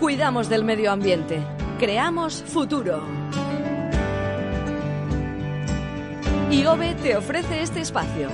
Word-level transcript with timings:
Cuidamos 0.00 0.48
del 0.48 0.64
medio 0.64 0.90
ambiente. 0.90 1.40
Creamos 1.78 2.42
futuro. 2.42 3.02
IOBE 6.50 6.94
te 6.96 7.16
ofrece 7.16 7.62
este 7.62 7.80
espacio. 7.80 8.28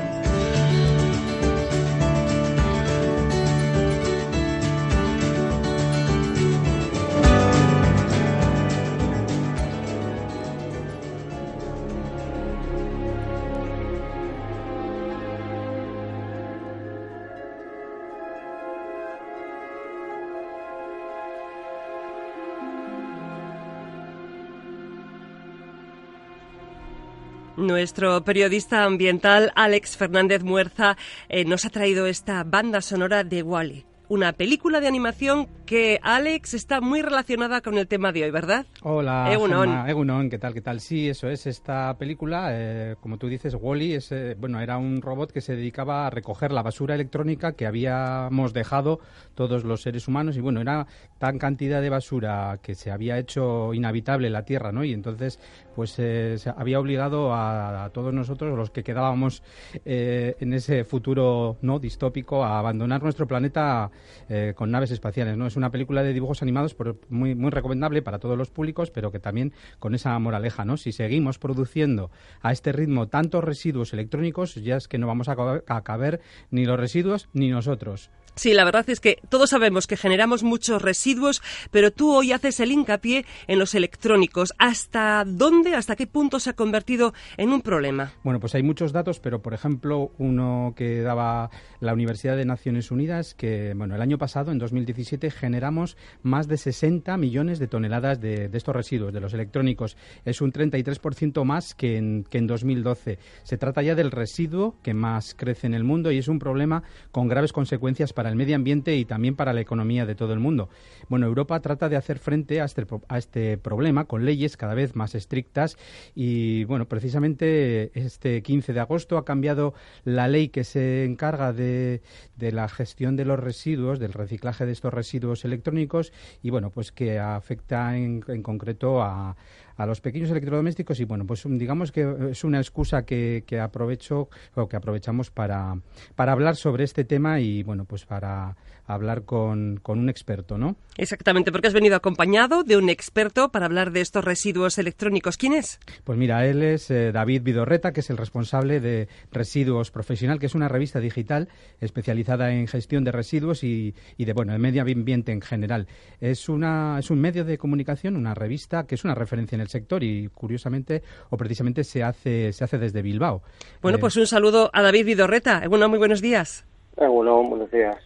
Nuestro 27.57 28.25
periodista 28.25 28.85
ambiental 28.85 29.53
Alex 29.55 29.97
Fernández 29.97 30.43
Muerza 30.43 30.97
eh, 31.29 31.45
nos 31.45 31.65
ha 31.65 31.71
traído 31.71 32.07
esta 32.07 32.43
banda 32.45 32.81
sonora 32.81 33.25
de 33.25 33.43
Wally 33.43 33.90
una 34.11 34.33
película 34.33 34.81
de 34.81 34.89
animación 34.89 35.47
que, 35.65 36.01
Alex, 36.03 36.55
está 36.55 36.81
muy 36.81 37.01
relacionada 37.01 37.61
con 37.61 37.79
el 37.79 37.87
tema 37.87 38.11
de 38.11 38.25
hoy, 38.25 38.33
¿verdad? 38.33 38.67
Hola, 38.83 39.33
Egunon. 39.33 39.89
Egunon, 39.89 40.29
¿qué 40.29 40.37
tal? 40.37 40.53
¿Qué 40.53 40.61
tal? 40.61 40.81
Sí, 40.81 41.09
eso 41.09 41.29
es. 41.29 41.47
Esta 41.47 41.97
película, 41.97 42.49
eh, 42.51 42.97
como 43.01 43.19
tú 43.19 43.29
dices, 43.29 43.55
Wally, 43.55 43.95
es, 43.95 44.11
eh, 44.11 44.35
bueno, 44.37 44.61
era 44.61 44.79
un 44.79 45.01
robot 45.01 45.31
que 45.31 45.41
se 45.41 45.55
dedicaba 45.55 46.09
a 46.09 46.11
recoger 46.11 46.51
la 46.51 46.65
basura 46.65 46.97
electrónica 46.97 47.53
que 47.53 47.69
habíamos 47.69 48.53
dejado 48.53 48.99
todos 49.37 49.63
los 49.63 49.83
seres 49.83 50.09
humanos 50.09 50.37
y, 50.37 50.41
bueno, 50.41 50.61
era 50.61 50.89
tan 51.19 51.39
cantidad 51.39 51.81
de 51.81 51.89
basura 51.89 52.59
que 52.61 52.75
se 52.75 52.91
había 52.91 53.17
hecho 53.17 53.73
inhabitable 53.75 54.29
la 54.29 54.45
Tierra, 54.45 54.73
¿no? 54.73 54.83
Y 54.83 54.93
entonces, 54.93 55.39
pues, 55.77 55.97
eh, 56.01 56.37
se 56.37 56.51
había 56.51 56.81
obligado 56.81 57.33
a, 57.33 57.85
a, 57.85 57.91
todos 57.91 58.13
nosotros, 58.13 58.59
los 58.59 58.71
que 58.71 58.83
quedábamos 58.83 59.45
en 59.85 60.53
ese 60.53 60.83
futuro 60.83 61.59
no 61.63 61.79
distópico, 61.79 62.43
a 62.43 62.59
abandonar 62.59 63.05
nuestro 63.05 63.29
planeta 63.29 63.93
eh, 64.29 64.55
con 64.57 64.71
naves 64.71 64.91
espaciales. 64.91 65.37
¿no? 65.37 65.47
Es 65.47 65.57
una 65.57 65.71
película 65.71 66.03
de 66.03 66.13
dibujos 66.13 66.43
animados 66.43 66.77
muy, 67.09 67.35
muy 67.35 67.51
recomendable 67.51 68.03
para 68.03 68.19
todos 68.19 68.37
los 68.37 68.51
públicos, 68.51 68.91
pero 68.91 69.11
que 69.11 69.19
también 69.19 69.53
con 69.79 69.95
esa 69.95 70.19
moraleja. 70.19 70.65
¿no? 70.65 70.77
Si 70.77 70.93
seguimos 70.93 71.39
produciendo 71.39 72.11
a 72.43 72.53
este 72.53 72.73
ritmo 72.73 73.09
tantos 73.09 73.45
residuos 73.45 73.93
electrónicos, 73.93 74.55
ya 74.57 74.77
es 74.77 74.89
que 74.89 74.99
no 74.99 75.07
vamos 75.07 75.29
a 75.29 75.83
caber 75.83 76.21
ni 76.51 76.65
los 76.65 76.79
residuos 76.79 77.29
ni 77.33 77.49
nosotros. 77.49 78.11
Sí, 78.35 78.55
la 78.55 78.65
verdad 78.65 78.89
es 78.89 79.01
que 79.01 79.19
todos 79.29 79.51
sabemos 79.51 79.87
que 79.87 79.97
generamos 79.97 80.43
muchos 80.43 80.81
residuos, 80.81 81.43
pero 81.71 81.91
tú 81.91 82.15
hoy 82.15 82.33
haces 82.33 82.61
el 82.61 82.73
hincapié 82.73 83.27
en 83.47 83.59
los 83.59 83.75
electrónicos. 83.75 84.55
¿Hasta 84.59 85.25
dónde, 85.27 85.75
hasta 85.75 85.97
qué 85.97 86.07
punto 86.07 86.41
se 86.41 86.51
ha 86.51 86.55
convertido 86.55 87.13
en 87.37 87.51
un 87.51 87.61
problema? 87.61 88.13
Bueno, 88.23 88.41
pues 88.41 88.55
hay 88.55 88.63
muchos 88.63 88.93
datos, 88.93 89.21
pero 89.21 89.43
por 89.43 89.55
ejemplo, 89.55 90.13
uno 90.19 90.75
que 90.77 91.03
daba 91.03 91.51
la 91.81 91.93
Universidad 91.93 92.37
de 92.37 92.45
Naciones 92.45 92.91
Unidas, 92.91 93.35
que 93.35 93.75
bueno, 93.75 93.95
el 93.95 94.03
año 94.03 94.19
pasado, 94.19 94.53
en 94.53 94.59
2017, 94.59 95.31
generamos 95.31 95.97
más 96.23 96.49
de 96.49 96.57
60 96.57 97.17
millones 97.17 97.59
de 97.59 97.67
toneladas 97.67 98.21
de, 98.21 98.51
estos 98.53 98.75
residuos, 98.75 99.13
de 99.13 99.21
los 99.21 99.35
electrónicos. 99.35 99.97
Es 100.25 100.41
un 100.41 100.53
33% 100.53 101.45
más 101.45 101.75
que 101.75 101.97
en, 101.97 102.25
que 102.25 102.39
en 102.39 102.47
2012. 102.47 103.19
Se 103.43 103.57
trata 103.57 103.83
ya 103.83 103.95
del 103.95 104.11
residuo 104.11 104.77
que 104.83 104.95
más 104.95 105.35
crece 105.35 105.67
en 105.67 105.75
el 105.75 105.85
mundo 105.85 106.11
y 106.13 106.19
es 106.19 106.29
un 106.29 106.39
problema 106.39 106.83
con 107.11 107.29
graves 107.29 107.53
consecuencias 107.53 108.13
para 108.13 108.20
el 108.29 108.37
medio 108.37 108.57
ambiente 108.57 108.97
y 108.97 109.05
también 109.05 109.37
para 109.37 109.53
la 109.53 109.61
economía 109.61 110.07
de 110.07 110.15
todo 110.15 110.33
el 110.33 110.41
mundo. 110.41 110.69
Bueno, 111.09 111.27
Europa 111.27 111.61
trata 111.61 111.89
de 111.89 111.97
hacer 111.97 112.19
frente 112.19 112.61
a 112.61 112.65
este, 112.65 112.87
a 113.09 113.19
este 113.19 113.59
problema 113.59 114.05
con 114.05 114.25
leyes 114.25 114.57
cada 114.57 114.75
vez 114.75 114.95
más 114.95 115.15
estrictas 115.15 115.77
y, 116.15 116.65
bueno, 116.65 116.87
precisamente 116.87 117.91
este 117.99 118.43
15 118.43 118.73
de 118.73 118.81
agosto 118.81 119.19
ha 119.19 119.25
cambiado 119.25 119.75
la 120.05 120.29
ley 120.29 120.49
que 120.49 120.65
se 120.65 121.05
encarga 121.05 121.53
de, 121.53 122.03
de 122.37 122.53
la 122.53 122.69
gestión 122.69 123.17
de 123.17 123.25
los 123.25 123.39
residuos, 123.39 123.99
del 123.99 124.13
reciclaje 124.13 124.67
de 124.67 124.73
estos 124.73 124.93
residuos 124.93 125.45
electrónicos 125.45 126.13
y, 126.43 126.51
bueno, 126.51 126.71
pues 126.71 126.93
que 126.93 127.19
afecta 127.19 127.97
en, 127.97 128.23
en 128.29 128.43
concreto 128.43 129.03
a 129.03 129.37
a 129.81 129.87
los 129.87 130.03
pequeños 130.03 130.31
electrodomésticos 130.31 131.01
y 131.01 131.05
bueno, 131.05 131.27
pues 131.27 131.43
digamos 131.47 131.91
que 131.91 132.31
es 132.33 132.45
una 132.45 132.59
excusa 132.59 133.07
que, 133.07 133.45
que 133.47 133.59
aprovecho 133.61 134.29
o 134.55 134.69
que 134.69 134.77
aprovechamos 134.77 135.31
para, 135.31 135.75
para 136.15 136.33
hablar 136.33 136.57
sobre 136.57 136.85
este 136.85 137.05
tema 137.05 137.41
y 137.41 137.63
bueno, 137.63 137.87
pues 137.87 138.05
para 138.05 138.57
hablar 138.95 139.25
con, 139.25 139.79
con, 139.83 139.99
un 139.99 140.09
experto, 140.09 140.59
¿no? 140.59 140.77
Exactamente, 140.97 141.53
porque 141.53 141.69
has 141.69 141.75
venido 141.75 141.97
acompañado 141.97 142.63
de 142.65 142.77
un 142.77 142.89
experto 142.89 143.51
para 143.51 143.67
hablar 143.67 143.93
de 143.93 144.01
estos 144.01 144.25
residuos 144.25 144.79
electrónicos. 144.79 145.37
¿Quién 145.37 145.55
es? 145.55 145.79
Pues 146.05 146.19
mira, 146.19 146.47
él 146.47 146.63
es 146.63 146.91
eh, 146.91 147.13
David 147.13 147.43
Vidorreta, 147.43 147.93
que 147.93 148.01
es 148.01 148.11
el 148.11 148.17
responsable 148.17 148.81
de 148.81 149.09
Residuos 149.33 149.91
Profesional, 149.91 150.39
que 150.39 150.47
es 150.47 150.55
una 150.55 150.69
revista 150.69 151.01
digital 151.01 151.49
especializada 151.81 152.53
en 152.53 152.67
gestión 152.67 153.05
de 153.05 153.13
residuos 153.13 153.65
y, 153.65 153.95
y 154.17 154.25
de, 154.25 154.33
bueno, 154.33 154.53
el 154.53 154.59
medio 154.59 154.83
ambiente 154.83 155.33
en 155.33 155.41
general. 155.41 155.87
Es, 156.21 156.49
una, 156.49 156.99
es 156.99 157.11
un 157.11 157.21
medio 157.21 157.45
de 157.45 157.59
comunicación, 157.59 158.17
una 158.17 158.35
revista 158.35 158.87
que 158.87 158.95
es 158.95 159.05
una 159.05 159.15
referencia 159.15 159.57
en 159.57 159.63
el 159.63 159.69
sector 159.69 160.03
y 160.03 160.29
curiosamente 160.29 161.03
o 161.31 161.37
precisamente 161.37 161.85
se 161.85 162.03
hace, 162.03 162.53
se 162.53 162.65
hace 162.65 162.79
desde 162.79 163.03
Bilbao. 163.03 163.43
Bueno, 163.83 163.99
eh, 163.99 164.01
pues 164.01 164.17
un 164.17 164.27
saludo 164.27 164.71
a 164.73 164.83
David 164.83 165.07
Vidorreta. 165.07 165.63
Bueno, 165.69 165.89
muy 165.89 165.99
buenos 165.99 166.21
días. 166.21 166.65
Bueno, 166.97 167.43
buenos 167.45 167.71
días. 167.71 167.97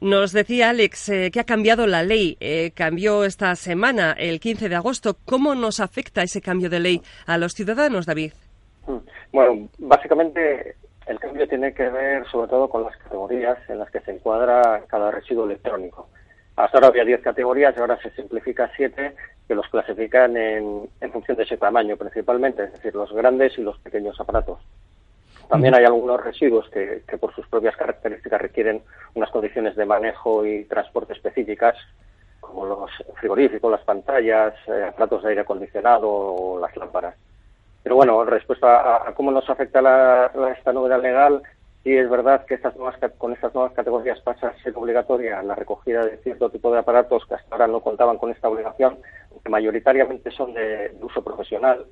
Nos 0.00 0.32
decía 0.32 0.70
Alex 0.70 1.08
eh, 1.08 1.30
que 1.32 1.40
ha 1.40 1.44
cambiado 1.44 1.88
la 1.88 2.04
ley, 2.04 2.36
eh, 2.38 2.70
cambió 2.72 3.24
esta 3.24 3.56
semana, 3.56 4.12
el 4.12 4.38
15 4.38 4.68
de 4.68 4.76
agosto. 4.76 5.16
¿Cómo 5.24 5.56
nos 5.56 5.80
afecta 5.80 6.22
ese 6.22 6.40
cambio 6.40 6.70
de 6.70 6.78
ley 6.78 7.02
a 7.26 7.36
los 7.36 7.52
ciudadanos, 7.52 8.06
David? 8.06 8.32
Hmm. 8.86 8.98
Bueno, 9.32 9.68
básicamente 9.78 10.76
el 11.06 11.18
cambio 11.18 11.48
tiene 11.48 11.74
que 11.74 11.88
ver 11.88 12.24
sobre 12.28 12.48
todo 12.48 12.68
con 12.68 12.84
las 12.84 12.96
categorías 12.96 13.58
en 13.68 13.80
las 13.80 13.90
que 13.90 13.98
se 14.00 14.12
encuadra 14.12 14.84
cada 14.86 15.10
residuo 15.10 15.46
electrónico. 15.46 16.08
Hasta 16.54 16.78
ahora 16.78 16.88
había 16.88 17.04
10 17.04 17.20
categorías 17.22 17.74
y 17.76 17.80
ahora 17.80 18.00
se 18.00 18.10
simplifica 18.12 18.66
a 18.66 18.76
7 18.76 19.16
que 19.48 19.54
los 19.56 19.66
clasifican 19.68 20.36
en, 20.36 20.88
en 21.00 21.12
función 21.12 21.36
de 21.36 21.42
ese 21.42 21.56
tamaño 21.56 21.96
principalmente, 21.96 22.62
es 22.62 22.72
decir, 22.72 22.94
los 22.94 23.12
grandes 23.12 23.58
y 23.58 23.62
los 23.62 23.76
pequeños 23.80 24.20
aparatos. 24.20 24.60
También 25.48 25.74
hay 25.74 25.84
algunos 25.84 26.22
residuos 26.22 26.68
que, 26.68 27.02
que, 27.08 27.16
por 27.16 27.34
sus 27.34 27.46
propias 27.48 27.74
características 27.76 28.40
requieren 28.40 28.82
unas 29.14 29.30
condiciones 29.30 29.76
de 29.76 29.86
manejo 29.86 30.44
y 30.44 30.64
transporte 30.64 31.14
específicas, 31.14 31.74
como 32.40 32.66
los 32.66 32.90
frigoríficos, 33.18 33.70
las 33.70 33.82
pantallas, 33.82 34.54
eh, 34.66 34.84
aparatos 34.88 35.22
de 35.22 35.30
aire 35.30 35.40
acondicionado 35.40 36.08
o 36.10 36.60
las 36.60 36.76
lámparas. 36.76 37.14
Pero 37.82 37.96
bueno, 37.96 38.24
respecto 38.24 38.66
a, 38.66 39.08
a 39.08 39.14
cómo 39.14 39.30
nos 39.30 39.48
afecta 39.48 39.80
la, 39.80 40.30
la, 40.34 40.52
esta 40.52 40.72
novedad 40.72 41.00
legal, 41.00 41.42
sí 41.82 41.96
es 41.96 42.10
verdad 42.10 42.44
que 42.44 42.54
estas 42.54 42.76
nuevas, 42.76 42.96
con 43.16 43.32
estas 43.32 43.54
nuevas 43.54 43.72
categorías 43.72 44.20
pasa 44.20 44.48
a 44.48 44.62
ser 44.62 44.76
obligatoria 44.76 45.42
la 45.42 45.54
recogida 45.54 46.04
de 46.04 46.18
cierto 46.18 46.50
tipo 46.50 46.70
de 46.70 46.80
aparatos 46.80 47.24
que 47.26 47.34
hasta 47.34 47.54
ahora 47.54 47.68
no 47.68 47.80
contaban 47.80 48.18
con 48.18 48.30
esta 48.30 48.48
obligación, 48.48 48.98
que 49.42 49.48
mayoritariamente 49.48 50.30
son 50.30 50.52
de, 50.52 50.90
de 50.90 51.04
uso 51.04 51.22
profesional. 51.24 51.86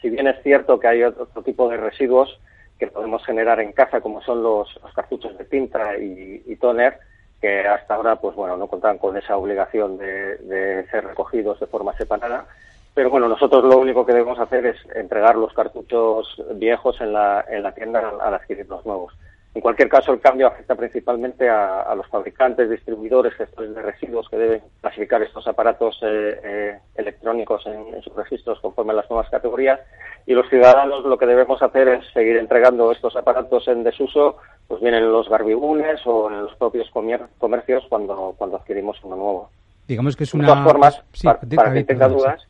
Si 0.00 0.10
bien 0.10 0.26
es 0.26 0.42
cierto 0.42 0.80
que 0.80 0.88
hay 0.88 1.04
otro 1.04 1.42
tipo 1.42 1.68
de 1.68 1.76
residuos 1.76 2.40
que 2.86 2.92
podemos 2.92 3.24
generar 3.24 3.60
en 3.60 3.72
casa, 3.72 4.00
como 4.00 4.20
son 4.22 4.42
los, 4.42 4.68
cartuchos 4.94 5.36
de 5.38 5.44
tinta 5.44 5.96
y, 5.98 6.42
y, 6.46 6.56
toner, 6.56 6.98
que 7.40 7.60
hasta 7.66 7.94
ahora 7.94 8.16
pues 8.16 8.34
bueno 8.36 8.56
no 8.56 8.68
contaban 8.68 8.98
con 8.98 9.16
esa 9.16 9.36
obligación 9.36 9.98
de, 9.98 10.36
de, 10.38 10.86
ser 10.90 11.04
recogidos 11.04 11.60
de 11.60 11.66
forma 11.66 11.92
separada. 11.96 12.46
Pero 12.94 13.10
bueno, 13.10 13.28
nosotros 13.28 13.64
lo 13.64 13.78
único 13.78 14.06
que 14.06 14.12
debemos 14.12 14.38
hacer 14.38 14.66
es 14.66 14.76
entregar 14.94 15.36
los 15.36 15.52
cartuchos 15.52 16.40
viejos 16.54 17.00
en 17.00 17.12
la, 17.12 17.44
en 17.48 17.62
la 17.62 17.72
tienda 17.74 18.08
al, 18.08 18.20
al 18.20 18.34
adquirir 18.34 18.68
los 18.68 18.86
nuevos. 18.86 19.14
En 19.54 19.60
cualquier 19.60 19.88
caso, 19.88 20.12
el 20.12 20.20
cambio 20.20 20.48
afecta 20.48 20.74
principalmente 20.74 21.48
a, 21.48 21.82
a 21.82 21.94
los 21.94 22.08
fabricantes, 22.08 22.68
distribuidores, 22.68 23.34
gestores 23.34 23.72
de 23.72 23.82
residuos 23.82 24.28
que 24.28 24.36
deben 24.36 24.62
clasificar 24.80 25.22
estos 25.22 25.46
aparatos 25.46 25.96
eh, 26.02 26.40
eh, 26.42 26.78
electrónicos 26.96 27.64
en, 27.66 27.94
en, 27.94 28.02
sus 28.02 28.12
registros 28.16 28.58
conforme 28.58 28.90
a 28.92 28.96
las 28.96 29.08
nuevas 29.08 29.30
categorías. 29.30 29.78
Y 30.26 30.34
los 30.34 30.48
ciudadanos 30.48 31.04
lo 31.04 31.16
que 31.16 31.26
debemos 31.26 31.62
hacer 31.62 31.86
es 31.86 32.04
seguir 32.12 32.36
entregando 32.36 32.90
estos 32.90 33.14
aparatos 33.14 33.68
en 33.68 33.84
desuso, 33.84 34.38
pues 34.66 34.80
bien 34.80 34.94
en 34.94 35.12
los 35.12 35.28
garbibunes 35.28 36.00
o 36.04 36.28
en 36.30 36.42
los 36.42 36.56
propios 36.56 36.90
comer 36.90 37.20
comercios 37.38 37.84
cuando, 37.88 38.34
cuando 38.36 38.56
adquirimos 38.56 38.98
uno 39.04 39.14
nuevo. 39.14 39.50
Digamos 39.86 40.16
que 40.16 40.24
es 40.24 40.34
una. 40.34 40.46
De 40.46 40.50
todas 40.50 40.64
formas, 40.64 41.04
sí, 41.12 41.26
para, 41.28 41.38
para 41.38 41.72
que 41.74 41.84
tenga 41.84 42.08
dudas, 42.08 42.48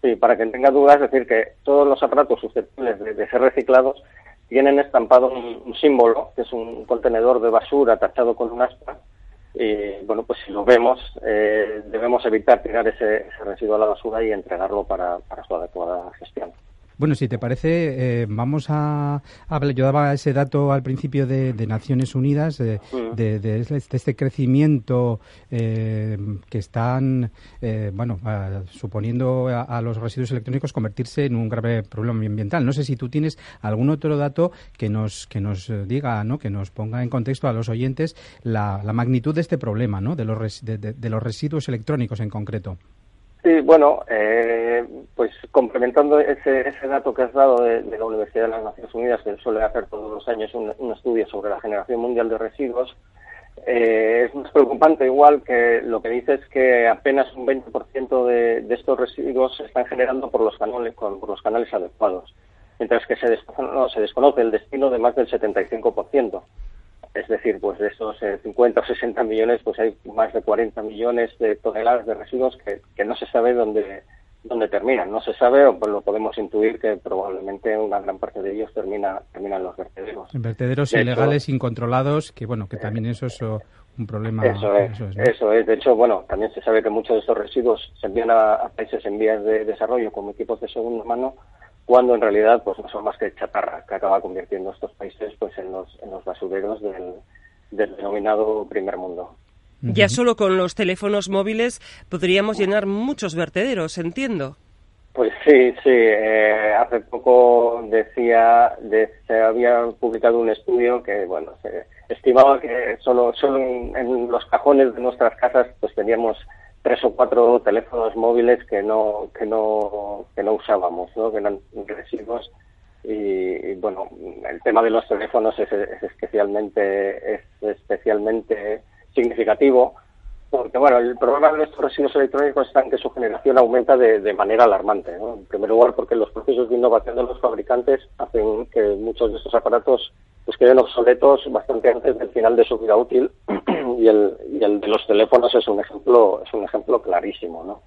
sí, 0.00 0.16
para 0.16 0.36
que 0.38 0.46
tenga 0.46 0.70
dudas, 0.70 0.94
es 0.94 1.10
decir, 1.10 1.26
que 1.26 1.52
todos 1.62 1.86
los 1.86 2.02
aparatos 2.02 2.40
susceptibles 2.40 2.98
de, 3.00 3.12
de 3.12 3.28
ser 3.28 3.42
reciclados 3.42 4.02
tienen 4.48 4.78
estampado 4.78 5.30
un, 5.30 5.74
símbolo, 5.74 6.32
que 6.34 6.42
es 6.42 6.52
un 6.52 6.84
contenedor 6.84 7.40
de 7.40 7.50
basura 7.50 7.98
tachado 7.98 8.34
con 8.34 8.50
un 8.50 8.62
aspa. 8.62 8.96
Y 9.54 10.04
bueno, 10.04 10.22
pues 10.22 10.38
si 10.44 10.52
lo 10.52 10.64
vemos, 10.64 11.00
eh, 11.22 11.82
debemos 11.86 12.24
evitar 12.24 12.62
tirar 12.62 12.86
ese, 12.86 13.28
ese, 13.28 13.44
residuo 13.44 13.74
a 13.74 13.78
la 13.78 13.86
basura 13.86 14.22
y 14.22 14.32
entregarlo 14.32 14.84
para, 14.84 15.18
para 15.18 15.44
su 15.44 15.54
adecuada 15.54 16.10
gestión. 16.18 16.52
Bueno, 16.98 17.14
si 17.14 17.28
te 17.28 17.38
parece, 17.38 18.22
eh, 18.22 18.26
vamos 18.28 18.66
a, 18.70 19.22
hablar. 19.46 19.72
Yo 19.72 19.84
daba 19.84 20.12
ese 20.12 20.32
dato 20.32 20.72
al 20.72 20.82
principio 20.82 21.28
de, 21.28 21.54
Naciones 21.68 22.16
Unidas, 22.16 22.58
mm. 22.58 23.14
de, 23.14 23.66
este 23.92 24.16
crecimiento 24.16 25.20
eh, 25.48 26.18
que 26.50 26.58
están, 26.58 27.30
eh, 27.60 27.92
bueno, 27.94 28.18
suponiendo 28.72 29.46
a, 29.46 29.80
los 29.80 29.96
residuos 29.96 30.32
electrónicos 30.32 30.72
convertirse 30.72 31.26
en 31.26 31.36
un 31.36 31.48
grave 31.48 31.84
problema 31.84 32.26
ambiental. 32.26 32.66
No 32.66 32.72
sé 32.72 32.82
si 32.82 32.96
tú 32.96 33.08
tienes 33.08 33.38
algún 33.60 33.90
otro 33.90 34.16
dato 34.16 34.50
que 34.76 34.88
nos, 34.88 35.28
que 35.28 35.40
nos 35.40 35.70
diga, 35.86 36.24
¿no? 36.24 36.40
que 36.40 36.50
nos 36.50 36.72
ponga 36.72 37.04
en 37.04 37.10
contexto 37.10 37.46
a 37.46 37.52
los 37.52 37.68
oyentes 37.68 38.16
la, 38.42 38.82
magnitud 38.92 39.36
de 39.36 39.42
este 39.42 39.56
problema, 39.56 40.00
¿no? 40.00 40.16
de, 40.16 40.24
los, 40.24 40.64
de 40.64 41.10
los 41.10 41.22
residuos 41.22 41.68
electrónicos 41.68 42.18
en 42.18 42.30
concreto. 42.30 42.76
Sí, 43.42 43.60
bueno, 43.60 44.00
eh, 44.08 44.84
pues 45.14 45.30
complementando 45.52 46.18
ese, 46.18 46.68
ese 46.68 46.88
dato 46.88 47.14
que 47.14 47.22
has 47.22 47.32
dado 47.32 47.62
de, 47.62 47.82
la 47.96 48.04
Universidad 48.04 48.44
de 48.44 48.50
las 48.50 48.64
Naciones 48.64 48.94
Unidas, 48.94 49.22
que 49.22 49.36
suele 49.36 49.62
hacer 49.62 49.86
todos 49.86 50.10
los 50.10 50.28
años 50.28 50.52
un, 50.54 50.92
estudio 50.92 51.26
sobre 51.28 51.50
la 51.50 51.60
generación 51.60 52.00
mundial 52.00 52.28
de 52.28 52.38
residuos, 52.38 52.96
eh, 53.66 54.26
es 54.26 54.34
más 54.34 54.50
preocupante 54.50 55.04
igual 55.04 55.42
que 55.42 55.80
lo 55.82 56.02
que 56.02 56.08
dice 56.08 56.34
es 56.34 56.46
que 56.46 56.88
apenas 56.88 57.32
un 57.34 57.46
20% 57.46 58.26
de, 58.26 58.60
de 58.62 58.74
estos 58.74 58.98
residuos 58.98 59.56
se 59.56 59.64
están 59.64 59.86
generando 59.86 60.30
por 60.30 60.40
los 60.40 60.56
canales, 60.58 60.94
por 60.94 61.28
los 61.28 61.42
canales 61.42 61.72
adecuados, 61.72 62.34
mientras 62.80 63.06
que 63.06 63.16
se, 63.16 63.28
se 63.28 64.00
desconoce 64.00 64.40
el 64.40 64.50
destino 64.50 64.90
de 64.90 64.98
más 64.98 65.14
del 65.14 65.28
75%. 65.28 66.42
Es 67.18 67.26
decir, 67.26 67.58
pues 67.60 67.78
de 67.78 67.88
esos 67.88 68.16
50 68.42 68.80
eh, 68.80 68.82
o 68.82 68.86
60 68.86 69.24
millones, 69.24 69.60
pues 69.64 69.78
hay 69.80 69.96
más 70.04 70.32
de 70.32 70.42
40 70.42 70.82
millones 70.82 71.36
de 71.38 71.56
toneladas 71.56 72.06
de 72.06 72.14
residuos 72.14 72.56
que, 72.96 73.04
no 73.04 73.16
se 73.16 73.26
sabe 73.26 73.54
dónde, 73.54 74.04
dónde 74.44 74.68
terminan. 74.68 75.10
No 75.10 75.20
se 75.20 75.32
sabe, 75.34 75.66
o 75.66 75.76
pues 75.78 75.90
lo 75.90 76.00
podemos 76.02 76.38
intuir 76.38 76.78
que 76.78 76.96
probablemente 76.96 77.76
una 77.76 78.00
gran 78.00 78.18
parte 78.18 78.40
de 78.40 78.54
ellos 78.54 78.72
termina, 78.72 79.20
terminan 79.32 79.58
en 79.58 79.64
los 79.64 79.76
vertederos. 79.76 80.32
En 80.32 80.42
vertederos 80.42 80.92
ilegales, 80.92 81.48
incontrolados, 81.48 82.30
que 82.30 82.46
bueno, 82.46 82.68
que 82.68 82.76
también 82.76 83.06
eso 83.06 83.26
es 83.26 83.40
un 83.42 84.06
problema. 84.06 84.46
Eso 84.46 84.76
es, 84.76 85.00
eso 85.16 85.52
es, 85.52 85.66
De 85.66 85.74
hecho, 85.74 85.96
bueno, 85.96 86.24
también 86.28 86.52
se 86.52 86.62
sabe 86.62 86.84
que 86.84 86.90
muchos 86.90 87.14
de 87.16 87.20
estos 87.20 87.36
residuos 87.36 87.92
se 88.00 88.06
envían 88.06 88.30
a 88.30 88.70
países 88.76 89.04
en 89.04 89.18
vías 89.18 89.42
de 89.42 89.64
desarrollo 89.64 90.12
como 90.12 90.30
equipos 90.30 90.60
de 90.60 90.68
segunda 90.68 91.04
mano 91.04 91.34
cuando 91.88 92.14
en 92.14 92.20
realidad 92.20 92.62
pues 92.62 92.78
no 92.78 92.86
son 92.90 93.04
más 93.04 93.16
que 93.16 93.34
chatarra 93.34 93.82
que 93.88 93.94
acaba 93.94 94.20
convirtiendo 94.20 94.70
estos 94.70 94.92
países 94.92 95.32
pues 95.38 95.56
en 95.56 95.72
los, 95.72 95.98
en 96.02 96.10
los 96.10 96.22
basureros 96.22 96.82
del, 96.82 97.14
denominado 97.70 98.66
primer 98.68 98.98
mundo. 98.98 99.34
Ya 99.80 100.10
solo 100.10 100.36
con 100.36 100.58
los 100.58 100.74
teléfonos 100.74 101.30
móviles 101.30 101.80
podríamos 102.10 102.58
llenar 102.58 102.84
muchos 102.84 103.34
vertederos, 103.34 103.96
entiendo. 103.96 104.58
Pues 105.14 105.32
sí, 105.46 105.72
sí. 105.82 105.88
Eh, 105.88 106.74
hace 106.78 107.00
poco 107.00 107.82
decía, 107.88 108.76
se 109.26 109.40
había 109.40 109.86
publicado 109.98 110.40
un 110.40 110.50
estudio 110.50 111.02
que, 111.02 111.24
bueno, 111.24 111.52
se 111.62 111.86
estimaba 112.10 112.60
que 112.60 112.98
solo, 113.00 113.32
solo 113.32 113.56
en, 113.56 113.96
en, 113.96 114.30
los 114.30 114.44
cajones 114.46 114.94
de 114.94 115.00
nuestras 115.00 115.34
casas 115.36 115.68
pues 115.80 115.94
teníamos 115.94 116.36
tres 116.82 117.02
o 117.04 117.10
cuatro 117.10 117.60
teléfonos 117.60 118.14
móviles 118.16 118.64
que 118.64 118.82
no 118.82 119.28
que 119.36 119.46
no 119.46 120.26
que 120.34 120.42
no 120.42 120.54
usábamos 120.54 121.10
¿no? 121.16 121.30
que 121.30 121.38
eran 121.38 121.60
residuos 121.86 122.50
y, 123.04 123.74
bueno 123.76 124.08
el 124.48 124.60
tema 124.62 124.82
de 124.82 124.90
los 124.90 125.06
teléfonos 125.08 125.58
es, 125.58 125.70
especialmente 126.02 127.34
es 127.34 127.40
especialmente 127.60 128.82
significativo 129.14 129.94
porque 130.50 130.78
bueno 130.78 130.98
el 130.98 131.16
problema 131.16 131.52
de 131.52 131.64
estos 131.64 131.80
residuos 131.80 132.14
electrónicos 132.16 132.66
está 132.68 132.80
en 132.80 132.90
que 132.90 132.98
su 132.98 133.10
generación 133.10 133.58
aumenta 133.58 133.96
de, 133.96 134.20
de 134.20 134.34
manera 134.34 134.64
alarmante 134.64 135.14
en 135.14 135.44
primer 135.46 135.70
lugar 135.70 135.94
porque 135.94 136.16
los 136.16 136.30
procesos 136.30 136.68
de 136.68 136.76
innovación 136.76 137.16
de 137.16 137.22
los 137.24 137.40
fabricantes 137.40 138.08
hacen 138.18 138.66
que 138.66 138.82
muchos 138.96 139.30
de 139.32 139.38
estos 139.38 139.54
aparatos 139.54 140.12
pues 140.44 140.56
queden 140.56 140.78
obsoletos 140.78 141.50
bastante 141.52 141.90
antes 141.90 142.18
del 142.18 142.30
final 142.30 142.56
de 142.56 142.64
su 142.64 142.78
vida 142.78 142.96
útil 142.96 143.30
y 143.98 144.06
el, 144.06 144.36
y 144.52 144.62
el 144.62 144.80
de 144.80 144.86
los 144.86 145.06
teléfonos 145.06 145.54
es 145.54 145.66
un 145.66 145.80
ejemplo 145.80 146.42
es 146.44 146.54
un 146.54 146.64
ejemplo 146.64 147.02
clarísimo 147.02 147.64
¿no? 147.64 147.82